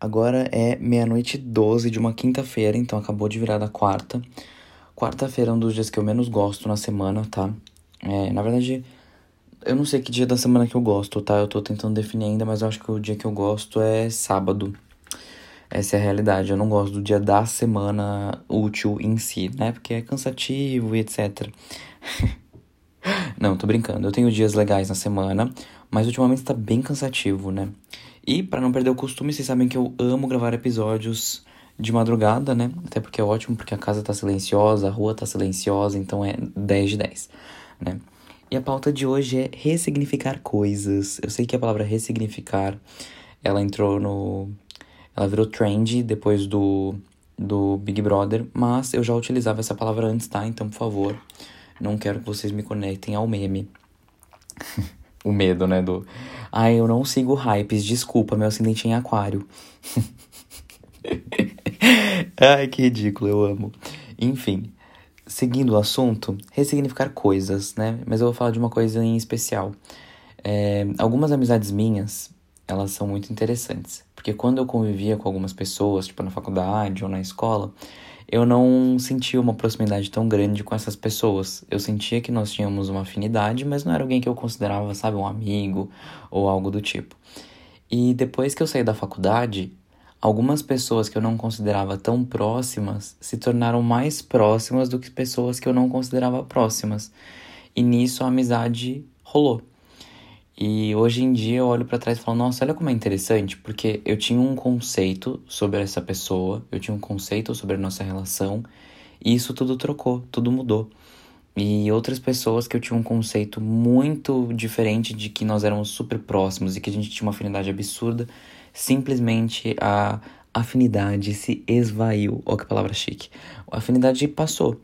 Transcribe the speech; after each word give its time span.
Agora 0.00 0.48
é 0.52 0.76
meia-noite 0.76 1.36
12 1.36 1.90
de 1.90 1.98
uma 1.98 2.12
quinta-feira, 2.12 2.76
então 2.76 2.98
acabou 2.98 3.28
de 3.28 3.38
virar 3.38 3.58
da 3.58 3.68
quarta. 3.68 4.22
Quarta-feira 4.94 5.50
é 5.50 5.54
um 5.54 5.58
dos 5.58 5.74
dias 5.74 5.90
que 5.90 5.98
eu 5.98 6.04
menos 6.04 6.28
gosto 6.28 6.68
na 6.68 6.76
semana, 6.76 7.26
tá? 7.30 7.52
É, 8.00 8.32
na 8.32 8.42
verdade, 8.42 8.84
eu 9.64 9.74
não 9.74 9.84
sei 9.84 10.00
que 10.00 10.12
dia 10.12 10.26
da 10.26 10.36
semana 10.36 10.66
que 10.66 10.74
eu 10.74 10.80
gosto, 10.80 11.20
tá? 11.20 11.36
Eu 11.38 11.48
tô 11.48 11.60
tentando 11.60 11.94
definir 11.94 12.26
ainda, 12.26 12.44
mas 12.44 12.62
eu 12.62 12.68
acho 12.68 12.78
que 12.78 12.90
o 12.90 13.00
dia 13.00 13.16
que 13.16 13.24
eu 13.24 13.32
gosto 13.32 13.80
é 13.80 14.08
sábado. 14.08 14.72
Essa 15.68 15.96
é 15.96 16.00
a 16.00 16.02
realidade. 16.02 16.50
Eu 16.50 16.56
não 16.56 16.68
gosto 16.68 16.94
do 16.94 17.02
dia 17.02 17.20
da 17.20 17.44
semana 17.44 18.42
útil 18.48 18.98
em 19.00 19.18
si, 19.18 19.50
né? 19.56 19.72
Porque 19.72 19.94
é 19.94 20.00
cansativo 20.00 20.94
e 20.94 21.00
etc. 21.00 21.48
não, 23.38 23.56
tô 23.56 23.66
brincando. 23.66 24.06
Eu 24.06 24.12
tenho 24.12 24.30
dias 24.30 24.54
legais 24.54 24.88
na 24.88 24.94
semana, 24.94 25.52
mas 25.90 26.06
ultimamente 26.06 26.42
tá 26.42 26.54
bem 26.54 26.80
cansativo, 26.80 27.50
né? 27.50 27.68
E 28.30 28.42
para 28.42 28.60
não 28.60 28.70
perder 28.70 28.90
o 28.90 28.94
costume, 28.94 29.32
vocês 29.32 29.46
sabem 29.46 29.66
que 29.66 29.78
eu 29.78 29.94
amo 29.98 30.26
gravar 30.26 30.52
episódios 30.52 31.46
de 31.80 31.90
madrugada, 31.90 32.54
né? 32.54 32.70
Até 32.84 33.00
porque 33.00 33.22
é 33.22 33.24
ótimo, 33.24 33.56
porque 33.56 33.72
a 33.72 33.78
casa 33.78 34.02
tá 34.02 34.12
silenciosa, 34.12 34.88
a 34.88 34.90
rua 34.90 35.14
tá 35.14 35.24
silenciosa, 35.24 35.96
então 35.96 36.22
é 36.22 36.34
10 36.54 36.90
de 36.90 36.96
10, 36.98 37.30
né? 37.80 37.98
E 38.50 38.56
a 38.58 38.60
pauta 38.60 38.92
de 38.92 39.06
hoje 39.06 39.38
é 39.38 39.50
ressignificar 39.56 40.40
coisas. 40.42 41.18
Eu 41.22 41.30
sei 41.30 41.46
que 41.46 41.56
a 41.56 41.58
palavra 41.58 41.82
ressignificar, 41.84 42.78
ela 43.42 43.62
entrou 43.62 43.98
no... 43.98 44.50
Ela 45.16 45.26
virou 45.26 45.46
trend 45.46 46.02
depois 46.02 46.46
do, 46.46 46.96
do 47.38 47.78
Big 47.78 48.02
Brother, 48.02 48.44
mas 48.52 48.92
eu 48.92 49.02
já 49.02 49.14
utilizava 49.14 49.60
essa 49.60 49.74
palavra 49.74 50.06
antes, 50.06 50.28
tá? 50.28 50.46
Então, 50.46 50.68
por 50.68 50.76
favor, 50.76 51.18
não 51.80 51.96
quero 51.96 52.20
que 52.20 52.26
vocês 52.26 52.52
me 52.52 52.62
conectem 52.62 53.14
ao 53.14 53.26
meme. 53.26 53.70
O 55.28 55.32
medo, 55.32 55.66
né? 55.66 55.82
Do. 55.82 56.06
Ai, 56.50 56.74
eu 56.74 56.88
não 56.88 57.04
sigo 57.04 57.34
hypes, 57.34 57.84
desculpa, 57.84 58.36
meu 58.36 58.48
ascendente 58.48 58.86
é 58.86 58.90
em 58.90 58.94
aquário. 58.94 59.46
Ai, 62.40 62.68
que 62.68 62.82
ridículo, 62.82 63.30
eu 63.30 63.44
amo. 63.44 63.72
Enfim, 64.18 64.72
seguindo 65.26 65.74
o 65.74 65.76
assunto, 65.76 66.36
ressignificar 66.52 67.10
coisas, 67.10 67.74
né? 67.74 67.98
Mas 68.06 68.20
eu 68.20 68.26
vou 68.26 68.34
falar 68.34 68.50
de 68.50 68.58
uma 68.58 68.70
coisa 68.70 69.04
em 69.04 69.16
especial. 69.16 69.72
É, 70.42 70.86
algumas 70.98 71.32
amizades 71.32 71.70
minhas, 71.70 72.30
elas 72.68 72.90
são 72.90 73.06
muito 73.06 73.32
interessantes. 73.32 74.04
Porque 74.14 74.34
quando 74.34 74.58
eu 74.58 74.66
convivia 74.66 75.16
com 75.16 75.26
algumas 75.26 75.52
pessoas, 75.52 76.06
tipo 76.06 76.22
na 76.22 76.30
faculdade 76.30 77.02
ou 77.02 77.10
na 77.10 77.20
escola, 77.20 77.72
eu 78.30 78.44
não 78.44 78.98
sentia 78.98 79.40
uma 79.40 79.54
proximidade 79.54 80.10
tão 80.10 80.28
grande 80.28 80.62
com 80.62 80.74
essas 80.74 80.94
pessoas. 80.94 81.64
Eu 81.70 81.80
sentia 81.80 82.20
que 82.20 82.30
nós 82.30 82.52
tínhamos 82.52 82.90
uma 82.90 83.00
afinidade, 83.00 83.64
mas 83.64 83.84
não 83.84 83.94
era 83.94 84.04
alguém 84.04 84.20
que 84.20 84.28
eu 84.28 84.34
considerava, 84.34 84.94
sabe, 84.94 85.16
um 85.16 85.26
amigo 85.26 85.90
ou 86.30 86.46
algo 86.46 86.70
do 86.70 86.82
tipo. 86.82 87.16
E 87.90 88.12
depois 88.12 88.54
que 88.54 88.62
eu 88.62 88.66
saí 88.66 88.84
da 88.84 88.92
faculdade, 88.92 89.72
algumas 90.20 90.60
pessoas 90.60 91.08
que 91.08 91.16
eu 91.16 91.22
não 91.22 91.38
considerava 91.38 91.96
tão 91.96 92.22
próximas 92.22 93.16
se 93.18 93.38
tornaram 93.38 93.82
mais 93.82 94.20
próximas 94.20 94.90
do 94.90 94.98
que 94.98 95.10
pessoas 95.10 95.58
que 95.58 95.66
eu 95.66 95.72
não 95.72 95.88
considerava 95.88 96.44
próximas. 96.44 97.10
E 97.74 97.82
nisso 97.82 98.22
a 98.24 98.26
amizade 98.26 99.06
rolou. 99.22 99.62
E 100.60 100.92
hoje 100.96 101.22
em 101.22 101.32
dia 101.32 101.58
eu 101.58 101.68
olho 101.68 101.84
para 101.84 101.98
trás 101.98 102.18
e 102.18 102.20
falo, 102.20 102.36
nossa, 102.36 102.64
olha 102.64 102.74
como 102.74 102.90
é 102.90 102.92
interessante, 102.92 103.56
porque 103.56 104.00
eu 104.04 104.16
tinha 104.16 104.40
um 104.40 104.56
conceito 104.56 105.40
sobre 105.46 105.80
essa 105.80 106.02
pessoa, 106.02 106.66
eu 106.72 106.80
tinha 106.80 106.92
um 106.92 106.98
conceito 106.98 107.54
sobre 107.54 107.76
a 107.76 107.78
nossa 107.78 108.02
relação, 108.02 108.64
e 109.24 109.32
isso 109.32 109.54
tudo 109.54 109.76
trocou, 109.76 110.24
tudo 110.32 110.50
mudou. 110.50 110.90
E 111.56 111.92
outras 111.92 112.18
pessoas 112.18 112.66
que 112.66 112.74
eu 112.74 112.80
tinha 112.80 112.98
um 112.98 113.04
conceito 113.04 113.60
muito 113.60 114.52
diferente 114.52 115.14
de 115.14 115.28
que 115.28 115.44
nós 115.44 115.62
éramos 115.62 115.90
super 115.90 116.18
próximos 116.18 116.76
e 116.76 116.80
que 116.80 116.90
a 116.90 116.92
gente 116.92 117.08
tinha 117.08 117.24
uma 117.24 117.30
afinidade 117.30 117.70
absurda, 117.70 118.26
simplesmente 118.72 119.76
a 119.80 120.20
afinidade 120.52 121.34
se 121.34 121.62
esvaiu. 121.68 122.42
Olha 122.44 122.58
que 122.58 122.66
palavra 122.66 122.92
chique. 122.92 123.28
A 123.70 123.78
afinidade 123.78 124.26
passou. 124.26 124.80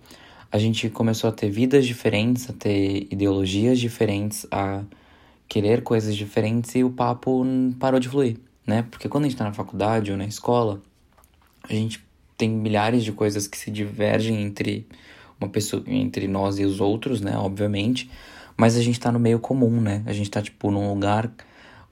A 0.53 0.59
gente 0.59 0.89
começou 0.89 1.31
a 1.31 1.33
ter 1.33 1.51
vidas 1.51 1.85
diferentes, 1.85 2.49
a 2.49 2.53
ter 2.53 3.09
ideologias 3.11 3.81
diferentes, 3.81 4.47
a 4.53 4.85
querer 5.55 5.85
coisas 5.85 6.17
diferentes 6.17 6.75
e 6.75 6.83
o 6.83 6.91
papo 6.91 7.47
parou 7.79 8.01
de 8.01 8.09
fluir, 8.09 8.39
né? 8.67 8.85
Porque 8.91 9.09
quando 9.09 9.27
a 9.27 9.29
gente 9.29 9.39
tá 9.39 9.45
na 9.45 9.53
faculdade 9.53 10.11
ou 10.11 10.19
na 10.19 10.25
escola, 10.25 10.83
a 11.63 11.73
gente 11.73 12.05
tem 12.37 12.51
milhares 12.51 13.05
de 13.05 13.13
coisas 13.13 13.47
que 13.47 13.57
se 13.57 13.71
divergem 13.71 14.43
entre 14.43 14.85
uma 15.41 15.49
pessoa, 15.49 15.81
entre 15.87 16.27
nós 16.27 16.59
e 16.59 16.65
os 16.65 16.81
outros, 16.81 17.21
né? 17.21 17.39
Obviamente, 17.39 18.11
mas 18.57 18.77
a 18.77 18.83
gente 18.83 18.99
tá 18.99 19.13
no 19.13 19.21
meio 19.21 19.39
comum, 19.39 19.81
né? 19.81 20.03
A 20.07 20.13
gente 20.13 20.29
tá, 20.29 20.43
tipo, 20.43 20.73
num 20.73 20.93
lugar 20.93 21.31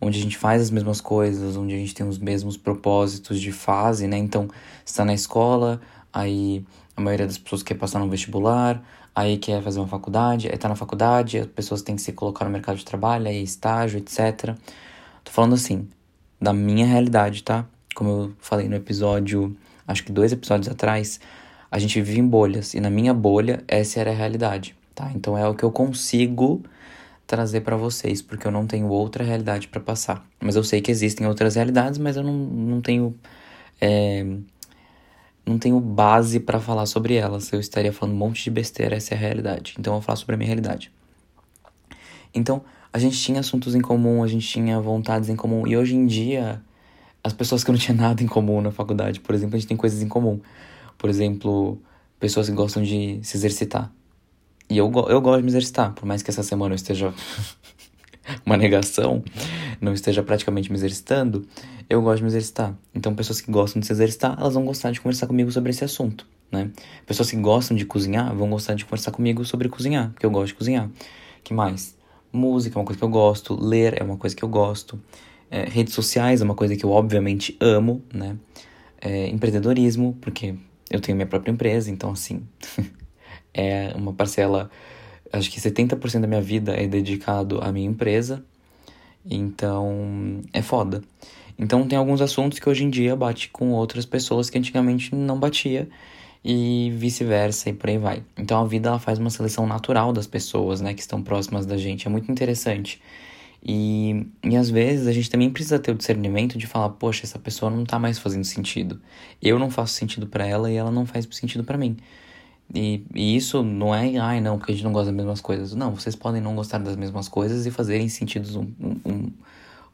onde 0.00 0.18
a 0.18 0.22
gente 0.22 0.36
faz 0.36 0.60
as 0.60 0.70
mesmas 0.72 1.00
coisas, 1.00 1.56
onde 1.56 1.72
a 1.72 1.78
gente 1.78 1.94
tem 1.94 2.04
os 2.04 2.18
mesmos 2.18 2.56
propósitos 2.56 3.40
de 3.40 3.52
fase, 3.52 4.08
né? 4.08 4.18
Então, 4.18 4.48
está 4.84 5.04
na 5.04 5.14
escola, 5.14 5.80
aí 6.12 6.64
a 6.96 7.00
maioria 7.00 7.28
das 7.28 7.38
pessoas 7.38 7.62
quer 7.62 7.74
passar 7.74 8.00
no 8.00 8.08
vestibular, 8.08 8.82
aí 9.14 9.38
quer 9.38 9.62
fazer 9.62 9.78
uma 9.80 9.88
faculdade, 9.88 10.48
aí 10.48 10.56
tá 10.56 10.68
na 10.68 10.76
faculdade, 10.76 11.38
as 11.38 11.46
pessoas 11.46 11.82
têm 11.82 11.96
que 11.96 12.02
se 12.02 12.12
colocar 12.12 12.44
no 12.44 12.50
mercado 12.50 12.76
de 12.76 12.84
trabalho, 12.84 13.28
aí 13.28 13.42
estágio, 13.42 13.98
etc. 13.98 14.56
Tô 15.24 15.30
falando 15.30 15.54
assim, 15.54 15.88
da 16.40 16.52
minha 16.52 16.86
realidade, 16.86 17.42
tá? 17.42 17.66
Como 17.94 18.10
eu 18.10 18.32
falei 18.40 18.68
no 18.68 18.76
episódio, 18.76 19.56
acho 19.86 20.04
que 20.04 20.12
dois 20.12 20.32
episódios 20.32 20.68
atrás, 20.68 21.20
a 21.70 21.78
gente 21.78 22.00
vive 22.00 22.20
em 22.20 22.26
bolhas, 22.26 22.74
e 22.74 22.80
na 22.80 22.90
minha 22.90 23.14
bolha, 23.14 23.62
essa 23.68 24.00
era 24.00 24.10
a 24.10 24.14
realidade, 24.14 24.74
tá? 24.94 25.10
Então 25.14 25.36
é 25.36 25.46
o 25.46 25.54
que 25.54 25.64
eu 25.64 25.70
consigo 25.70 26.62
trazer 27.26 27.62
para 27.62 27.76
vocês, 27.76 28.20
porque 28.20 28.46
eu 28.46 28.50
não 28.50 28.66
tenho 28.66 28.88
outra 28.88 29.24
realidade 29.24 29.68
para 29.68 29.80
passar. 29.80 30.22
Mas 30.40 30.56
eu 30.56 30.64
sei 30.64 30.80
que 30.80 30.90
existem 30.90 31.26
outras 31.26 31.54
realidades, 31.54 31.98
mas 31.98 32.16
eu 32.16 32.22
não, 32.22 32.34
não 32.34 32.80
tenho. 32.80 33.14
É, 33.80 34.24
não 35.44 35.58
tenho 35.58 35.78
base 35.80 36.40
para 36.40 36.60
falar 36.60 36.86
sobre 36.86 37.14
elas. 37.14 37.52
Eu 37.52 37.60
estaria 37.60 37.92
falando 37.92 38.14
um 38.14 38.18
monte 38.18 38.44
de 38.44 38.50
besteira, 38.50 38.96
essa 38.96 39.14
é 39.14 39.16
a 39.16 39.20
realidade. 39.20 39.74
Então 39.78 39.92
eu 39.92 39.98
vou 39.98 40.02
falar 40.02 40.16
sobre 40.16 40.34
a 40.34 40.38
minha 40.38 40.46
realidade. 40.46 40.92
Então, 42.34 42.62
a 42.92 42.98
gente 42.98 43.18
tinha 43.18 43.40
assuntos 43.40 43.74
em 43.74 43.80
comum, 43.80 44.22
a 44.22 44.26
gente 44.26 44.46
tinha 44.46 44.80
vontades 44.80 45.28
em 45.28 45.36
comum. 45.36 45.66
E 45.66 45.76
hoje 45.76 45.94
em 45.94 46.06
dia, 46.06 46.62
as 47.22 47.32
pessoas 47.32 47.64
que 47.64 47.70
não 47.70 47.78
tinham 47.78 47.96
nada 48.00 48.22
em 48.22 48.26
comum 48.26 48.60
na 48.60 48.70
faculdade, 48.70 49.20
por 49.20 49.34
exemplo, 49.34 49.56
a 49.56 49.58
gente 49.58 49.68
tem 49.68 49.76
coisas 49.76 50.02
em 50.02 50.08
comum. 50.08 50.40
Por 50.96 51.10
exemplo, 51.10 51.80
pessoas 52.18 52.48
que 52.48 52.54
gostam 52.54 52.82
de 52.82 53.20
se 53.22 53.36
exercitar. 53.36 53.92
E 54.70 54.78
eu, 54.78 54.90
eu 55.08 55.20
gosto 55.20 55.38
de 55.38 55.42
me 55.42 55.50
exercitar, 55.50 55.92
por 55.92 56.06
mais 56.06 56.22
que 56.22 56.30
essa 56.30 56.42
semana 56.42 56.72
eu 56.72 56.76
esteja 56.76 57.12
uma 58.46 58.56
negação, 58.56 59.22
não 59.80 59.92
esteja 59.92 60.22
praticamente 60.22 60.70
me 60.70 60.76
exercitando, 60.76 61.46
eu 61.88 62.00
gosto 62.00 62.18
de 62.18 62.22
me 62.22 62.28
exercitar. 62.28 62.74
Então, 62.94 63.14
pessoas 63.14 63.40
que 63.40 63.50
gostam 63.50 63.80
de 63.80 63.86
se 63.86 63.92
exercitar, 63.92 64.36
elas 64.38 64.54
vão 64.54 64.64
gostar 64.64 64.90
de 64.90 65.00
conversar 65.00 65.26
comigo 65.26 65.50
sobre 65.50 65.70
esse 65.70 65.84
assunto, 65.84 66.26
né? 66.50 66.70
Pessoas 67.06 67.30
que 67.30 67.36
gostam 67.36 67.76
de 67.76 67.84
cozinhar 67.84 68.34
vão 68.34 68.48
gostar 68.50 68.74
de 68.74 68.84
conversar 68.84 69.10
comigo 69.10 69.44
sobre 69.44 69.68
cozinhar, 69.68 70.10
porque 70.10 70.26
eu 70.26 70.30
gosto 70.30 70.48
de 70.48 70.54
cozinhar. 70.54 70.90
que 71.42 71.52
mais? 71.52 71.96
Música 72.32 72.78
é 72.78 72.80
uma 72.80 72.86
coisa 72.86 72.98
que 72.98 73.04
eu 73.04 73.10
gosto, 73.10 73.54
ler 73.54 74.00
é 74.00 74.04
uma 74.04 74.16
coisa 74.16 74.34
que 74.34 74.42
eu 74.42 74.48
gosto, 74.48 74.98
é, 75.50 75.64
redes 75.64 75.92
sociais 75.92 76.40
é 76.40 76.44
uma 76.44 76.54
coisa 76.54 76.74
que 76.74 76.84
eu 76.84 76.90
obviamente 76.90 77.56
amo, 77.60 78.02
né? 78.12 78.36
É, 79.00 79.28
empreendedorismo, 79.28 80.16
porque 80.20 80.54
eu 80.90 81.00
tenho 81.00 81.16
minha 81.16 81.26
própria 81.26 81.50
empresa, 81.50 81.90
então 81.90 82.10
assim, 82.10 82.42
é 83.52 83.92
uma 83.94 84.12
parcela 84.12 84.70
acho 85.32 85.50
que 85.50 85.60
70% 85.60 86.20
da 86.20 86.26
minha 86.26 86.42
vida 86.42 86.74
é 86.74 86.86
dedicado 86.86 87.60
à 87.62 87.72
minha 87.72 87.88
empresa. 87.88 88.44
Então, 89.24 90.40
é 90.52 90.62
foda. 90.62 91.02
Então, 91.58 91.86
tem 91.86 91.98
alguns 91.98 92.20
assuntos 92.20 92.58
que 92.58 92.68
hoje 92.68 92.84
em 92.84 92.90
dia 92.90 93.14
bate 93.14 93.48
com 93.48 93.70
outras 93.70 94.04
pessoas 94.04 94.50
que 94.50 94.58
antigamente 94.58 95.14
não 95.14 95.38
batia 95.38 95.88
e 96.44 96.92
vice-versa 96.96 97.70
e 97.70 97.72
por 97.72 97.88
aí 97.88 97.98
vai. 97.98 98.22
Então, 98.36 98.60
a 98.60 98.64
vida 98.66 98.88
ela 98.88 98.98
faz 98.98 99.18
uma 99.18 99.30
seleção 99.30 99.66
natural 99.66 100.12
das 100.12 100.26
pessoas, 100.26 100.80
né, 100.80 100.92
que 100.92 101.00
estão 101.00 101.22
próximas 101.22 101.64
da 101.64 101.76
gente. 101.76 102.06
É 102.06 102.10
muito 102.10 102.30
interessante. 102.30 103.00
E, 103.64 104.26
e 104.42 104.56
às 104.56 104.68
vezes 104.68 105.06
a 105.06 105.12
gente 105.12 105.30
também 105.30 105.48
precisa 105.48 105.78
ter 105.78 105.92
o 105.92 105.94
discernimento 105.94 106.58
de 106.58 106.66
falar, 106.66 106.88
poxa, 106.90 107.24
essa 107.24 107.38
pessoa 107.38 107.70
não 107.70 107.84
tá 107.84 107.98
mais 107.98 108.18
fazendo 108.18 108.44
sentido. 108.44 109.00
Eu 109.40 109.58
não 109.58 109.70
faço 109.70 109.94
sentido 109.94 110.26
para 110.26 110.44
ela 110.44 110.70
e 110.70 110.74
ela 110.74 110.90
não 110.90 111.06
faz 111.06 111.28
sentido 111.30 111.62
para 111.62 111.78
mim. 111.78 111.96
E, 112.74 113.04
e, 113.14 113.36
isso 113.36 113.62
não 113.62 113.94
é, 113.94 114.16
ai 114.16 114.40
não, 114.40 114.58
porque 114.58 114.72
a 114.72 114.74
gente 114.74 114.84
não 114.84 114.92
gosta 114.92 115.06
das 115.06 115.16
mesmas 115.16 115.40
coisas. 115.40 115.74
Não, 115.74 115.94
vocês 115.94 116.16
podem 116.16 116.40
não 116.40 116.54
gostar 116.54 116.78
das 116.78 116.96
mesmas 116.96 117.28
coisas 117.28 117.66
e 117.66 117.70
fazerem 117.70 118.08
sentidos 118.08 118.56
um, 118.56 118.66
um, 118.80 119.30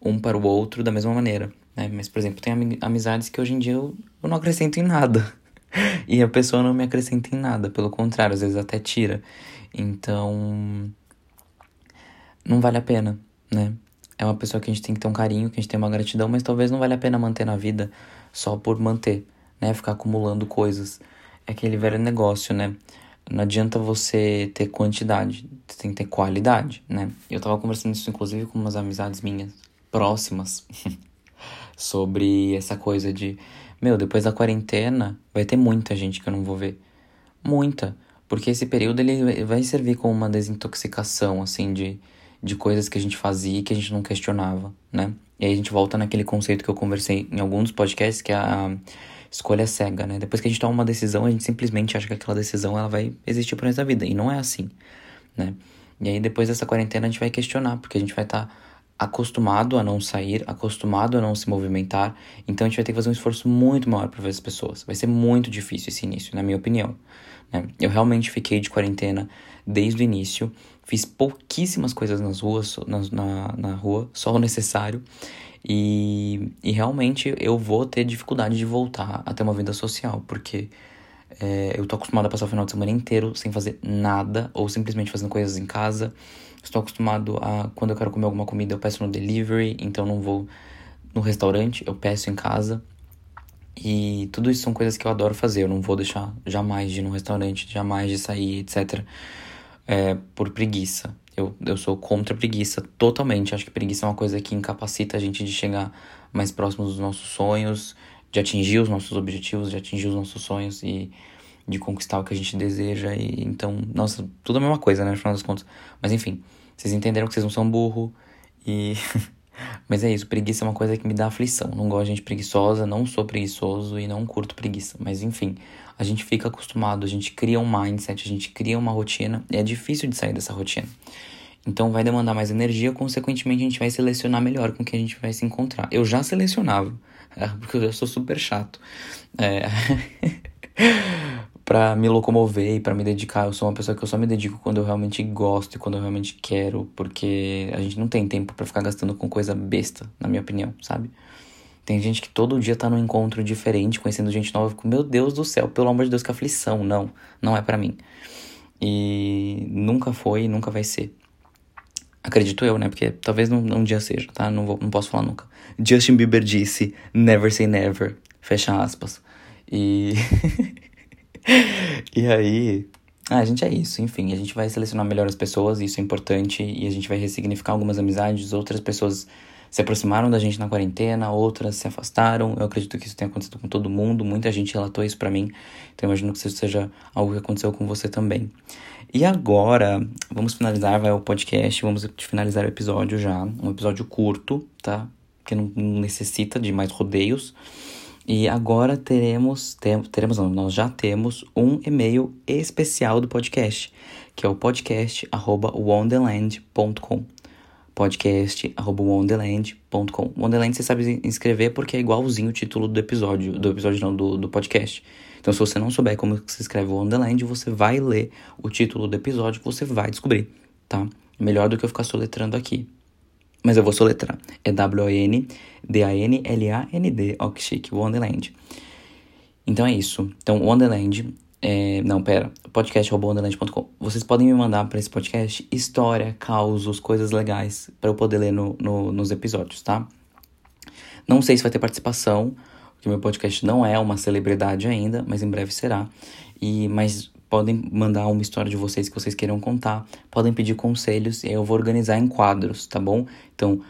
um 0.00 0.18
para 0.18 0.36
o 0.36 0.42
outro 0.42 0.82
da 0.84 0.92
mesma 0.92 1.12
maneira. 1.12 1.52
Né? 1.76 1.90
Mas, 1.92 2.08
por 2.08 2.18
exemplo, 2.18 2.40
tem 2.40 2.78
amizades 2.80 3.28
que 3.28 3.40
hoje 3.40 3.54
em 3.54 3.58
dia 3.58 3.72
eu, 3.72 3.94
eu 4.22 4.28
não 4.28 4.36
acrescento 4.36 4.78
em 4.78 4.82
nada. 4.82 5.32
e 6.06 6.22
a 6.22 6.28
pessoa 6.28 6.62
não 6.62 6.72
me 6.72 6.84
acrescenta 6.84 7.34
em 7.34 7.38
nada, 7.38 7.70
pelo 7.70 7.90
contrário, 7.90 8.34
às 8.34 8.40
vezes 8.40 8.56
até 8.56 8.78
tira. 8.78 9.22
Então, 9.74 10.90
não 12.44 12.60
vale 12.60 12.78
a 12.78 12.82
pena, 12.82 13.18
né? 13.50 13.72
É 14.16 14.24
uma 14.24 14.34
pessoa 14.34 14.60
que 14.60 14.70
a 14.70 14.74
gente 14.74 14.82
tem 14.82 14.94
que 14.94 15.00
ter 15.00 15.06
um 15.06 15.12
carinho, 15.12 15.48
que 15.48 15.60
a 15.60 15.62
gente 15.62 15.68
tem 15.68 15.78
uma 15.78 15.90
gratidão, 15.90 16.28
mas 16.28 16.42
talvez 16.42 16.70
não 16.70 16.78
vale 16.78 16.94
a 16.94 16.98
pena 16.98 17.18
manter 17.18 17.44
na 17.44 17.56
vida 17.56 17.90
só 18.32 18.56
por 18.56 18.78
manter, 18.80 19.26
né? 19.60 19.72
Ficar 19.74 19.92
acumulando 19.92 20.46
coisas 20.46 21.00
aquele 21.52 21.76
velho 21.76 21.98
negócio, 21.98 22.54
né? 22.54 22.74
Não 23.30 23.42
adianta 23.42 23.78
você 23.78 24.50
ter 24.54 24.68
quantidade, 24.68 25.48
você 25.66 25.78
tem 25.82 25.90
que 25.90 25.96
ter 25.96 26.06
qualidade, 26.06 26.82
né? 26.88 27.10
Eu 27.30 27.40
tava 27.40 27.58
conversando 27.58 27.94
isso, 27.94 28.08
inclusive, 28.08 28.46
com 28.46 28.58
umas 28.58 28.76
amizades 28.76 29.20
minhas 29.20 29.52
próximas. 29.90 30.66
sobre 31.78 32.56
essa 32.56 32.76
coisa 32.76 33.12
de, 33.12 33.38
meu, 33.80 33.96
depois 33.96 34.24
da 34.24 34.32
quarentena 34.32 35.18
vai 35.32 35.44
ter 35.44 35.56
muita 35.56 35.94
gente 35.94 36.20
que 36.20 36.28
eu 36.28 36.32
não 36.32 36.42
vou 36.42 36.56
ver. 36.56 36.78
Muita. 37.42 37.96
Porque 38.28 38.50
esse 38.50 38.66
período 38.66 39.00
ele 39.00 39.44
vai 39.44 39.62
servir 39.62 39.94
como 39.94 40.12
uma 40.12 40.28
desintoxicação, 40.28 41.40
assim, 41.40 41.72
de, 41.72 41.98
de 42.42 42.56
coisas 42.56 42.88
que 42.88 42.98
a 42.98 43.00
gente 43.00 43.16
fazia 43.16 43.60
e 43.60 43.62
que 43.62 43.72
a 43.72 43.76
gente 43.76 43.92
não 43.92 44.02
questionava, 44.02 44.74
né? 44.92 45.12
E 45.38 45.46
aí 45.46 45.52
a 45.52 45.56
gente 45.56 45.70
volta 45.70 45.96
naquele 45.96 46.24
conceito 46.24 46.64
que 46.64 46.68
eu 46.68 46.74
conversei 46.74 47.28
em 47.30 47.38
alguns 47.38 47.70
podcasts, 47.70 48.20
que 48.20 48.32
é 48.32 48.34
a 48.34 48.76
escolha 49.30 49.66
cega, 49.66 50.06
né? 50.06 50.18
Depois 50.18 50.40
que 50.40 50.48
a 50.48 50.50
gente 50.50 50.60
toma 50.60 50.72
uma 50.72 50.84
decisão, 50.84 51.24
a 51.24 51.30
gente 51.30 51.44
simplesmente 51.44 51.96
acha 51.96 52.06
que 52.06 52.14
aquela 52.14 52.34
decisão 52.34 52.78
ela 52.78 52.88
vai 52.88 53.12
existir 53.26 53.56
pro 53.56 53.66
resto 53.66 53.78
da 53.78 53.84
vida. 53.84 54.04
E 54.06 54.14
não 54.14 54.30
é 54.30 54.38
assim, 54.38 54.70
né? 55.36 55.54
E 56.00 56.08
aí 56.08 56.20
depois 56.20 56.48
dessa 56.48 56.64
quarentena 56.64 57.06
a 57.06 57.10
gente 57.10 57.20
vai 57.20 57.30
questionar, 57.30 57.76
porque 57.78 57.98
a 57.98 58.00
gente 58.00 58.14
vai 58.14 58.24
estar 58.24 58.46
tá 58.46 58.52
acostumado 58.98 59.78
a 59.78 59.84
não 59.84 60.00
sair, 60.00 60.42
acostumado 60.46 61.16
a 61.16 61.20
não 61.20 61.34
se 61.34 61.48
movimentar. 61.48 62.16
Então 62.46 62.66
a 62.66 62.68
gente 62.68 62.76
vai 62.76 62.84
ter 62.84 62.92
que 62.92 62.96
fazer 62.96 63.08
um 63.08 63.12
esforço 63.12 63.48
muito 63.48 63.88
maior 63.88 64.08
para 64.08 64.20
ver 64.20 64.30
as 64.30 64.40
pessoas. 64.40 64.82
Vai 64.82 64.94
ser 64.94 65.06
muito 65.06 65.50
difícil 65.50 65.90
esse 65.90 66.04
início, 66.04 66.34
na 66.34 66.42
minha 66.42 66.56
opinião. 66.56 66.96
Né? 67.52 67.68
Eu 67.80 67.90
realmente 67.90 68.30
fiquei 68.30 68.60
de 68.60 68.68
quarentena 68.68 69.28
desde 69.66 70.02
o 70.02 70.04
início. 70.04 70.50
Fiz 70.88 71.04
pouquíssimas 71.04 71.92
coisas 71.92 72.18
nas 72.18 72.40
ruas, 72.40 72.78
na, 72.86 72.98
na, 73.12 73.54
na 73.58 73.74
rua, 73.74 74.08
só 74.14 74.34
o 74.34 74.38
necessário. 74.38 75.02
E, 75.62 76.50
e 76.64 76.72
realmente 76.72 77.34
eu 77.38 77.58
vou 77.58 77.84
ter 77.84 78.04
dificuldade 78.04 78.56
de 78.56 78.64
voltar 78.64 79.22
a 79.26 79.34
ter 79.34 79.42
uma 79.42 79.52
vida 79.52 79.74
social, 79.74 80.24
porque 80.26 80.70
é, 81.38 81.74
eu 81.76 81.84
tô 81.84 81.96
acostumado 81.96 82.24
a 82.24 82.30
passar 82.30 82.46
o 82.46 82.48
final 82.48 82.64
de 82.64 82.70
semana 82.70 82.90
inteiro 82.90 83.34
sem 83.34 83.52
fazer 83.52 83.78
nada, 83.82 84.50
ou 84.54 84.66
simplesmente 84.66 85.10
fazendo 85.10 85.28
coisas 85.28 85.58
em 85.58 85.66
casa. 85.66 86.14
Estou 86.64 86.80
acostumado 86.80 87.36
a, 87.36 87.70
quando 87.74 87.90
eu 87.90 87.96
quero 87.96 88.10
comer 88.10 88.24
alguma 88.24 88.46
comida, 88.46 88.72
eu 88.72 88.78
peço 88.78 89.04
no 89.04 89.12
delivery, 89.12 89.76
então 89.78 90.06
não 90.06 90.22
vou 90.22 90.48
no 91.14 91.20
restaurante, 91.20 91.84
eu 91.86 91.94
peço 91.94 92.30
em 92.30 92.34
casa. 92.34 92.82
E 93.76 94.30
tudo 94.32 94.50
isso 94.50 94.62
são 94.62 94.72
coisas 94.72 94.96
que 94.96 95.06
eu 95.06 95.10
adoro 95.10 95.34
fazer. 95.34 95.64
Eu 95.64 95.68
não 95.68 95.82
vou 95.82 95.96
deixar 95.96 96.34
jamais 96.46 96.90
de 96.90 97.00
ir 97.00 97.02
num 97.02 97.10
restaurante, 97.10 97.70
jamais 97.70 98.08
de 98.10 98.16
sair, 98.16 98.60
etc 98.60 99.04
é, 99.88 100.14
por 100.34 100.50
preguiça. 100.50 101.16
Eu, 101.34 101.56
eu 101.64 101.76
sou 101.78 101.96
contra 101.96 102.34
a 102.34 102.36
preguiça 102.36 102.82
totalmente. 102.98 103.54
Acho 103.54 103.64
que 103.64 103.70
preguiça 103.70 104.04
é 104.04 104.08
uma 104.08 104.14
coisa 104.14 104.38
que 104.38 104.54
incapacita 104.54 105.16
a 105.16 105.20
gente 105.20 105.42
de 105.42 105.50
chegar 105.50 105.90
mais 106.30 106.52
próximo 106.52 106.84
dos 106.84 106.98
nossos 106.98 107.30
sonhos, 107.30 107.96
de 108.30 108.38
atingir 108.38 108.80
os 108.80 108.88
nossos 108.88 109.12
objetivos, 109.12 109.70
de 109.70 109.76
atingir 109.76 110.08
os 110.08 110.14
nossos 110.14 110.42
sonhos 110.42 110.82
e 110.82 111.10
de 111.66 111.78
conquistar 111.78 112.18
o 112.18 112.24
que 112.24 112.34
a 112.34 112.36
gente 112.36 112.54
deseja. 112.56 113.14
E 113.14 113.42
então, 113.42 113.80
nossa, 113.94 114.28
tudo 114.44 114.58
a 114.58 114.60
mesma 114.60 114.78
coisa, 114.78 115.04
né, 115.04 115.12
no 115.12 115.16
final 115.16 115.32
das 115.32 115.42
contas. 115.42 115.64
Mas 116.02 116.12
enfim, 116.12 116.42
vocês 116.76 116.92
entenderam 116.92 117.26
que 117.26 117.32
vocês 117.32 117.44
não 117.44 117.50
são 117.50 117.68
burro 117.68 118.12
e. 118.66 118.94
Mas 119.88 120.04
é 120.04 120.12
isso, 120.12 120.26
preguiça 120.26 120.64
é 120.64 120.68
uma 120.68 120.74
coisa 120.74 120.96
que 120.96 121.06
me 121.06 121.14
dá 121.14 121.26
aflição. 121.26 121.70
Não 121.74 121.88
gosto 121.88 122.04
de 122.04 122.10
gente 122.10 122.22
preguiçosa, 122.22 122.86
não 122.86 123.06
sou 123.06 123.24
preguiçoso 123.24 123.98
e 123.98 124.06
não 124.06 124.24
curto 124.26 124.54
preguiça. 124.54 124.96
Mas 124.98 125.22
enfim, 125.22 125.56
a 125.98 126.04
gente 126.04 126.24
fica 126.24 126.48
acostumado, 126.48 127.04
a 127.04 127.08
gente 127.08 127.32
cria 127.32 127.58
um 127.58 127.68
mindset, 127.68 128.24
a 128.24 128.28
gente 128.28 128.50
cria 128.50 128.78
uma 128.78 128.92
rotina 128.92 129.44
e 129.50 129.56
é 129.56 129.62
difícil 129.62 130.08
de 130.08 130.16
sair 130.16 130.32
dessa 130.32 130.52
rotina. 130.52 130.86
Então 131.66 131.90
vai 131.90 132.04
demandar 132.04 132.34
mais 132.34 132.50
energia, 132.50 132.92
consequentemente 132.92 133.62
a 133.62 133.64
gente 133.64 133.78
vai 133.78 133.90
selecionar 133.90 134.40
melhor 134.40 134.72
com 134.72 134.84
quem 134.84 134.98
a 134.98 135.02
gente 135.02 135.18
vai 135.20 135.32
se 135.32 135.44
encontrar. 135.44 135.88
Eu 135.90 136.04
já 136.04 136.22
selecionava, 136.22 136.92
porque 137.60 137.76
eu 137.76 137.82
já 137.82 137.92
sou 137.92 138.08
super 138.08 138.38
chato. 138.38 138.80
É... 139.36 139.68
para 141.68 141.94
me 141.94 142.08
locomover 142.08 142.76
e 142.76 142.80
para 142.80 142.94
me 142.94 143.04
dedicar, 143.04 143.44
eu 143.44 143.52
sou 143.52 143.68
uma 143.68 143.74
pessoa 143.74 143.94
que 143.94 144.02
eu 144.02 144.08
só 144.08 144.16
me 144.16 144.26
dedico 144.26 144.58
quando 144.62 144.78
eu 144.78 144.84
realmente 144.84 145.22
gosto 145.22 145.74
e 145.74 145.78
quando 145.78 145.96
eu 145.96 146.00
realmente 146.00 146.38
quero, 146.40 146.90
porque 146.96 147.68
a 147.74 147.78
gente 147.82 147.98
não 147.98 148.08
tem 148.08 148.26
tempo 148.26 148.54
para 148.54 148.64
ficar 148.64 148.80
gastando 148.80 149.14
com 149.14 149.28
coisa 149.28 149.54
besta, 149.54 150.10
na 150.18 150.28
minha 150.28 150.40
opinião, 150.40 150.72
sabe? 150.80 151.10
Tem 151.84 152.00
gente 152.00 152.22
que 152.22 152.30
todo 152.30 152.58
dia 152.58 152.74
tá 152.74 152.88
num 152.88 152.96
encontro 152.96 153.44
diferente, 153.44 154.00
conhecendo 154.00 154.30
gente 154.30 154.52
nova. 154.54 154.70
Fico, 154.70 154.88
meu 154.88 155.04
Deus 155.04 155.34
do 155.34 155.44
céu, 155.44 155.68
pelo 155.68 155.90
amor 155.90 156.06
de 156.06 156.10
Deus, 156.10 156.22
que 156.22 156.30
aflição. 156.30 156.82
Não, 156.82 157.10
não 157.42 157.54
é 157.54 157.60
para 157.60 157.76
mim. 157.76 157.98
E 158.80 159.66
nunca 159.68 160.14
foi 160.14 160.44
e 160.44 160.48
nunca 160.48 160.70
vai 160.70 160.84
ser. 160.84 161.14
Acredito 162.24 162.64
eu, 162.64 162.78
né? 162.78 162.88
Porque 162.88 163.10
talvez 163.10 163.50
num, 163.50 163.58
um 163.76 163.84
dia 163.84 164.00
seja, 164.00 164.28
tá? 164.32 164.50
Não, 164.50 164.64
vou, 164.64 164.78
não 164.80 164.88
posso 164.88 165.10
falar 165.10 165.24
nunca. 165.24 165.44
Justin 165.78 166.16
Bieber 166.16 166.42
disse: 166.42 166.94
Never 167.12 167.52
say 167.52 167.66
never. 167.66 168.16
Fecha 168.40 168.74
aspas. 168.80 169.20
E. 169.70 170.14
e 172.14 172.26
aí. 172.26 172.86
Ah, 173.30 173.38
a 173.38 173.44
gente 173.44 173.64
é 173.64 173.68
isso, 173.68 174.00
enfim, 174.00 174.32
a 174.32 174.36
gente 174.36 174.54
vai 174.54 174.68
selecionar 174.70 175.04
melhor 175.04 175.26
as 175.26 175.34
pessoas, 175.34 175.80
isso 175.80 176.00
é 176.00 176.02
importante, 176.02 176.62
e 176.62 176.86
a 176.86 176.90
gente 176.90 177.08
vai 177.08 177.18
ressignificar 177.18 177.72
algumas 177.72 177.98
amizades, 177.98 178.54
outras 178.54 178.80
pessoas 178.80 179.26
se 179.70 179.82
aproximaram 179.82 180.30
da 180.30 180.38
gente 180.38 180.58
na 180.58 180.68
quarentena, 180.68 181.30
outras 181.30 181.76
se 181.76 181.86
afastaram. 181.86 182.56
Eu 182.58 182.64
acredito 182.64 182.96
que 182.98 183.06
isso 183.06 183.14
tenha 183.14 183.28
acontecido 183.28 183.58
com 183.58 183.68
todo 183.68 183.90
mundo, 183.90 184.24
muita 184.24 184.50
gente 184.50 184.72
relatou 184.72 185.04
isso 185.04 185.18
para 185.18 185.30
mim, 185.30 185.50
então 185.94 186.08
imagino 186.08 186.32
que 186.32 186.38
isso 186.38 186.50
seja 186.50 186.90
algo 187.14 187.32
que 187.32 187.38
aconteceu 187.38 187.72
com 187.72 187.86
você 187.86 188.08
também. 188.08 188.50
E 189.12 189.24
agora, 189.24 190.06
vamos 190.30 190.54
finalizar, 190.54 191.00
vai 191.00 191.10
o 191.10 191.20
podcast, 191.20 191.80
vamos 191.82 192.06
finalizar 192.18 192.64
o 192.64 192.68
episódio 192.68 193.18
já, 193.18 193.42
um 193.42 193.70
episódio 193.70 194.04
curto, 194.04 194.66
tá? 194.82 195.06
Que 195.44 195.54
não 195.54 195.70
necessita 195.74 196.60
de 196.60 196.70
mais 196.72 196.90
rodeios. 196.90 197.54
E 198.30 198.46
agora 198.46 198.94
teremos, 198.94 199.74
teremos 200.12 200.36
não, 200.36 200.50
nós 200.50 200.74
já 200.74 200.86
temos 200.86 201.46
um 201.56 201.80
e-mail 201.82 202.34
especial 202.46 203.22
do 203.22 203.28
podcast, 203.28 203.90
que 204.36 204.44
é 204.44 204.48
o 204.48 204.54
podcast@wonderland.com 204.54 207.24
podcast.wonderland.com. 207.94 210.32
Wonderland 210.36 210.76
você 210.76 210.82
sabe 210.82 211.22
inscrever 211.24 211.72
porque 211.72 211.96
é 211.96 212.00
igualzinho 212.00 212.50
o 212.50 212.52
título 212.52 212.86
do 212.86 213.00
episódio, 213.00 213.58
do 213.58 213.70
episódio 213.70 213.98
não, 213.98 214.14
do, 214.14 214.36
do 214.36 214.50
podcast. 214.50 215.02
Então 215.40 215.50
se 215.50 215.58
você 215.58 215.78
não 215.78 215.90
souber 215.90 216.18
como 216.18 216.38
se 216.46 216.60
escreve 216.60 216.92
Wonderland, 216.92 217.42
você 217.44 217.70
vai 217.70 217.98
ler 217.98 218.30
o 218.62 218.68
título 218.68 219.08
do 219.08 219.16
episódio 219.16 219.62
você 219.64 219.86
vai 219.86 220.10
descobrir, 220.10 220.50
tá? 220.86 221.08
Melhor 221.40 221.70
do 221.70 221.78
que 221.78 221.84
eu 221.86 221.88
ficar 221.88 222.04
soletrando 222.04 222.58
aqui. 222.58 222.86
Mas 223.64 223.76
eu 223.76 223.82
vou 223.82 223.92
soletrar. 223.92 224.38
É 224.64 224.72
W-O-N-D-A-N-L-A-N-D, 224.72 225.56
ó 227.38 227.50
que 227.50 227.62
chique, 227.62 227.94
Wonderland. 227.94 228.54
Então 229.66 229.84
é 229.86 229.92
isso. 229.92 230.30
Então, 230.42 230.60
Wonderland 230.62 231.34
é, 231.60 232.02
não, 232.02 232.22
pera. 232.22 232.52
podcast.wonderland.com. 232.72 233.88
Vocês 233.98 234.22
podem 234.22 234.46
me 234.46 234.54
mandar 234.54 234.84
para 234.88 234.98
esse 234.98 235.10
podcast 235.10 235.66
história, 235.72 236.36
causos, 236.38 237.00
coisas 237.00 237.32
legais 237.32 237.90
para 238.00 238.08
eu 238.10 238.14
poder 238.14 238.38
ler 238.38 238.52
no, 238.52 238.76
no, 238.80 239.10
nos 239.10 239.30
episódios, 239.30 239.82
tá? 239.82 240.06
Não 241.26 241.42
sei 241.42 241.56
se 241.56 241.62
vai 241.62 241.70
ter 241.70 241.78
participação, 241.78 242.54
porque 242.94 243.08
meu 243.08 243.18
podcast 243.18 243.66
não 243.66 243.84
é 243.84 243.98
uma 243.98 244.16
celebridade 244.16 244.86
ainda, 244.86 245.24
mas 245.26 245.42
em 245.42 245.50
breve 245.50 245.72
será. 245.72 246.08
E 246.60 246.88
mas 246.88 247.30
podem 247.48 247.88
mandar 247.90 248.26
uma 248.26 248.42
história 248.42 248.70
de 248.70 248.76
vocês 248.76 249.08
que 249.08 249.14
vocês 249.14 249.34
queiram 249.34 249.58
contar, 249.58 250.06
podem 250.30 250.52
pedir 250.52 250.74
conselhos 250.74 251.44
e 251.44 251.52
eu 251.52 251.64
vou 251.64 251.76
organizar 251.76 252.18
em 252.18 252.28
quadros, 252.28 252.86
tá 252.86 253.00
bom? 253.00 253.26
Então, 253.54 253.80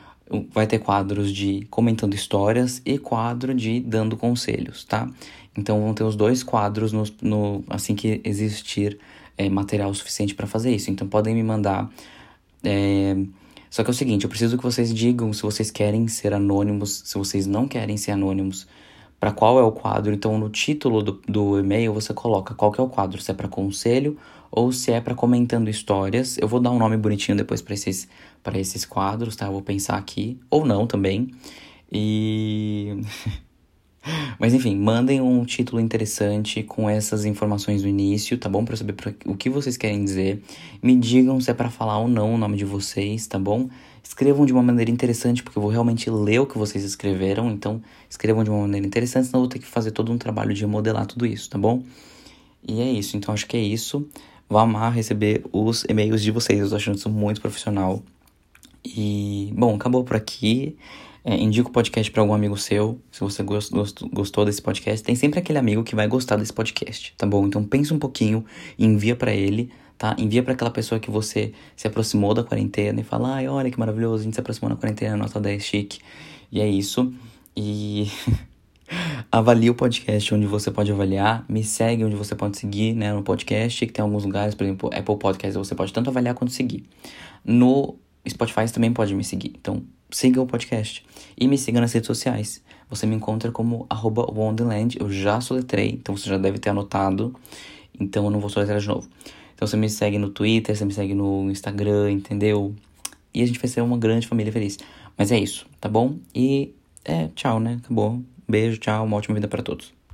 vai 0.53 0.67
ter 0.67 0.79
quadros 0.79 1.33
de 1.33 1.67
comentando 1.71 2.15
histórias 2.15 2.83
e 2.85 2.99
quadro 2.99 3.55
de 3.55 3.81
dando 3.81 4.17
conselhos, 4.17 4.85
tá? 4.85 5.09
Então 5.57 5.81
vão 5.81 5.95
ter 5.95 6.05
os 6.05 6.15
dois 6.15 6.43
quadros 6.43 6.93
no, 6.93 7.05
no 7.23 7.65
assim 7.69 7.95
que 7.95 8.21
existir 8.25 8.99
é, 9.37 9.49
material 9.49 9.93
suficiente 9.95 10.35
para 10.35 10.47
fazer 10.47 10.75
isso. 10.75 10.91
Então 10.91 11.09
podem 11.09 11.35
me 11.35 11.43
mandar. 11.43 11.91
É... 12.63 13.17
Só 13.71 13.83
que 13.83 13.91
é 13.91 13.93
o 13.93 13.95
seguinte, 13.95 14.25
eu 14.25 14.31
preciso 14.31 14.57
que 14.57 14.63
vocês 14.63 14.95
digam 14.95 15.33
se 15.33 15.43
vocês 15.43 15.71
querem 15.71 16.09
ser 16.09 16.33
anônimos, 16.33 17.03
se 17.05 17.19
vocês 17.19 17.47
não 17.47 17.69
querem 17.69 17.97
ser 17.97 18.13
anônimos, 18.13 18.67
para 19.19 19.33
qual 19.33 19.59
é 19.59 19.63
o 19.63 19.73
quadro. 19.73 20.13
Então 20.15 20.39
no 20.39 20.49
título 20.49 21.03
do, 21.03 21.21
do 21.29 21.59
e-mail 21.59 21.93
você 21.93 22.15
coloca 22.15 22.55
qual 22.55 22.73
que 22.73 22.81
é 22.81 22.85
o 22.85 22.89
quadro, 22.89 23.21
se 23.21 23.31
é 23.31 23.35
para 23.35 23.49
conselho 23.49 24.17
ou 24.51 24.73
se 24.73 24.93
é 24.93 25.01
para 25.01 25.15
comentando 25.15 25.69
histórias. 25.69 26.39
Eu 26.39 26.49
vou 26.49 26.61
dar 26.61 26.71
um 26.71 26.79
nome 26.79 26.97
bonitinho 26.97 27.37
depois 27.37 27.61
para 27.63 27.75
esses 27.75 28.09
para 28.43 28.59
esses 28.59 28.85
quadros, 28.85 29.37
tá? 29.37 29.47
Eu 29.47 29.53
vou 29.53 29.63
pensar 29.63 29.97
aqui 29.97 30.39
ou 30.51 30.65
não 30.65 30.87
também. 30.87 31.31
E 31.91 33.01
Mas 34.39 34.55
enfim, 34.55 34.77
mandem 34.77 35.21
um 35.21 35.45
título 35.45 35.81
interessante 35.81 36.63
com 36.63 36.89
essas 36.89 37.25
informações 37.25 37.83
no 37.83 37.89
início, 37.89 38.39
tá 38.39 38.49
bom? 38.49 38.65
Para 38.65 38.77
saber 38.77 38.95
o 39.27 39.35
que 39.35 39.51
vocês 39.51 39.77
querem 39.77 40.05
dizer. 40.05 40.43
Me 40.83 40.97
digam 40.97 41.41
se 41.41 41.51
é 41.51 41.55
para 41.55 41.71
falar 41.71 41.99
ou 41.99 42.09
não 42.09 42.35
o 42.35 42.39
nome 42.39 42.57
de 42.57 42.65
vocês, 42.65 43.27
tá 43.27 43.39
bom? 43.39 43.69
Escrevam 44.09 44.47
de 44.47 44.55
uma 44.55 44.63
maneira 44.63 44.91
interessante, 44.91 45.43
porque 45.43 45.59
eu 45.59 45.63
vou 45.63 45.71
realmente 45.71 46.09
ler 46.09 46.39
o 46.39 46.47
que 46.47 46.57
vocês 46.57 46.83
escreveram. 46.83 47.51
Então, 47.51 47.83
escrevam 48.09 48.43
de 48.43 48.49
uma 48.49 48.63
maneira 48.63 48.87
interessante, 48.87 49.27
senão 49.27 49.41
eu 49.41 49.43
vou 49.43 49.49
ter 49.51 49.59
que 49.59 49.67
fazer 49.67 49.91
todo 49.91 50.11
um 50.11 50.17
trabalho 50.17 50.55
de 50.55 50.63
remodelar 50.63 51.05
tudo 51.05 51.27
isso, 51.27 51.51
tá 51.51 51.59
bom? 51.59 51.83
E 52.67 52.81
é 52.81 52.91
isso, 52.91 53.19
então 53.19 53.35
acho 53.35 53.47
que 53.47 53.55
é 53.55 53.61
isso. 53.61 54.09
Vou 54.49 54.59
amar 54.59 54.95
receber 54.95 55.45
os 55.53 55.85
e-mails 55.87 56.23
de 56.23 56.31
vocês, 56.31 56.59
eu 56.59 56.71
tô 56.71 56.77
achando 56.77 56.97
isso 56.97 57.11
muito 57.11 57.43
profissional. 57.43 58.03
E, 58.83 59.53
bom, 59.55 59.75
acabou 59.75 60.03
por 60.03 60.17
aqui. 60.17 60.75
É, 61.23 61.37
indica 61.37 61.69
o 61.69 61.73
podcast 61.73 62.11
para 62.11 62.23
algum 62.23 62.33
amigo 62.33 62.57
seu, 62.57 62.99
se 63.13 63.21
você 63.21 63.43
gost, 63.43 63.71
gost, 63.71 64.03
gostou 64.11 64.47
desse 64.47 64.63
podcast. 64.63 65.05
Tem 65.05 65.17
sempre 65.17 65.39
aquele 65.39 65.59
amigo 65.59 65.85
que 65.85 65.95
vai 65.95 66.09
gostar 66.09 66.37
desse 66.37 66.55
podcast, 66.55 67.13
tá 67.19 67.27
bom? 67.27 67.47
Então 67.47 67.63
pensa 67.63 67.93
um 67.93 67.99
pouquinho 67.99 68.43
envia 68.79 69.15
para 69.15 69.35
ele, 69.35 69.71
tá? 69.99 70.15
Envia 70.17 70.43
para 70.43 70.55
aquela 70.55 70.71
pessoa 70.71 71.01
que 71.01 71.11
você 71.11 71.53
se 71.77 71.87
aproximou 71.87 72.33
da 72.33 72.45
quarentena 72.45 73.01
e 73.01 73.05
fala: 73.05 73.35
ai, 73.35 73.49
olha 73.49 73.71
que 73.71 73.79
maravilhoso, 73.79 74.23
a 74.23 74.25
gente 74.25 74.35
se 74.35 74.41
aproximou 74.41 74.71
na 74.71 74.77
quarentena, 74.77 75.17
nota 75.17 75.41
10 75.41 75.63
chique. 75.63 75.99
E 76.51 76.61
é 76.61 76.69
isso. 76.69 77.13
E 77.57 78.11
avalie 79.31 79.69
o 79.69 79.75
podcast 79.75 80.33
onde 80.35 80.47
você 80.47 80.71
pode 80.71 80.91
avaliar, 80.93 81.45
me 81.49 81.63
segue 81.65 82.05
onde 82.05 82.17
você 82.17 82.35
pode 82.35 82.57
seguir, 82.57 82.95
né, 82.95 83.13
no 83.13 83.23
podcast, 83.23 83.85
que 83.85 83.93
tem 83.93 84.03
alguns 84.03 84.25
lugares, 84.25 84.55
por 84.55 84.65
exemplo, 84.65 84.91
Apple 84.95 85.19
Podcast, 85.19 85.59
você 85.59 85.75
pode 85.75 85.93
tanto 85.93 86.09
avaliar 86.09 86.35
quanto 86.35 86.53
seguir. 86.53 86.85
No 87.45 87.97
Spotify 88.27 88.67
você 88.67 88.75
também 88.75 88.93
pode 88.93 89.15
me 89.15 89.25
seguir. 89.25 89.53
Então, 89.61 89.83
siga 90.11 90.41
o 90.41 90.47
podcast 90.47 91.05
e 91.37 91.47
me 91.47 91.59
siga 91.59 91.81
nas 91.81 91.93
redes 91.93 92.07
sociais. 92.07 92.63
Você 92.89 93.07
me 93.07 93.15
encontra 93.15 93.53
como 93.53 93.87
arroba 93.91 94.23
Wonderland, 94.23 94.97
eu 94.99 95.11
já 95.11 95.41
soletrei, 95.41 95.91
então 95.91 96.17
você 96.17 96.29
já 96.29 96.39
deve 96.39 96.59
ter 96.59 96.71
anotado, 96.71 97.35
então 97.99 98.25
eu 98.25 98.31
não 98.31 98.41
vou 98.41 98.49
soletrar 98.49 98.81
de 98.81 98.89
novo. 98.89 99.09
Então 99.59 99.67
você 99.67 99.77
me 99.77 99.91
segue 99.91 100.19
no 100.19 100.31
Twitter, 100.31 100.77
você 100.77 100.85
me 100.85 100.95
segue 100.95 101.15
no 101.15 101.51
Instagram, 101.51 102.13
entendeu? 102.13 102.77
E 103.35 103.43
a 103.43 103.47
gente 103.47 103.59
vai 103.59 103.67
ser 103.67 103.81
uma 103.81 103.99
grande 103.99 104.25
família 104.29 104.53
feliz. 104.53 104.79
Mas 105.17 105.33
é 105.33 105.39
isso, 105.41 105.67
tá 105.81 105.89
bom? 105.89 106.17
E 106.33 106.73
é, 107.05 107.27
tchau, 107.35 107.59
né? 107.59 107.81
Acabou. 107.83 108.23
Beijo, 108.49 108.79
tchau, 108.79 109.05
uma 109.05 109.17
ótima 109.17 109.35
vida 109.35 109.49
para 109.49 109.61
todos. 109.61 109.98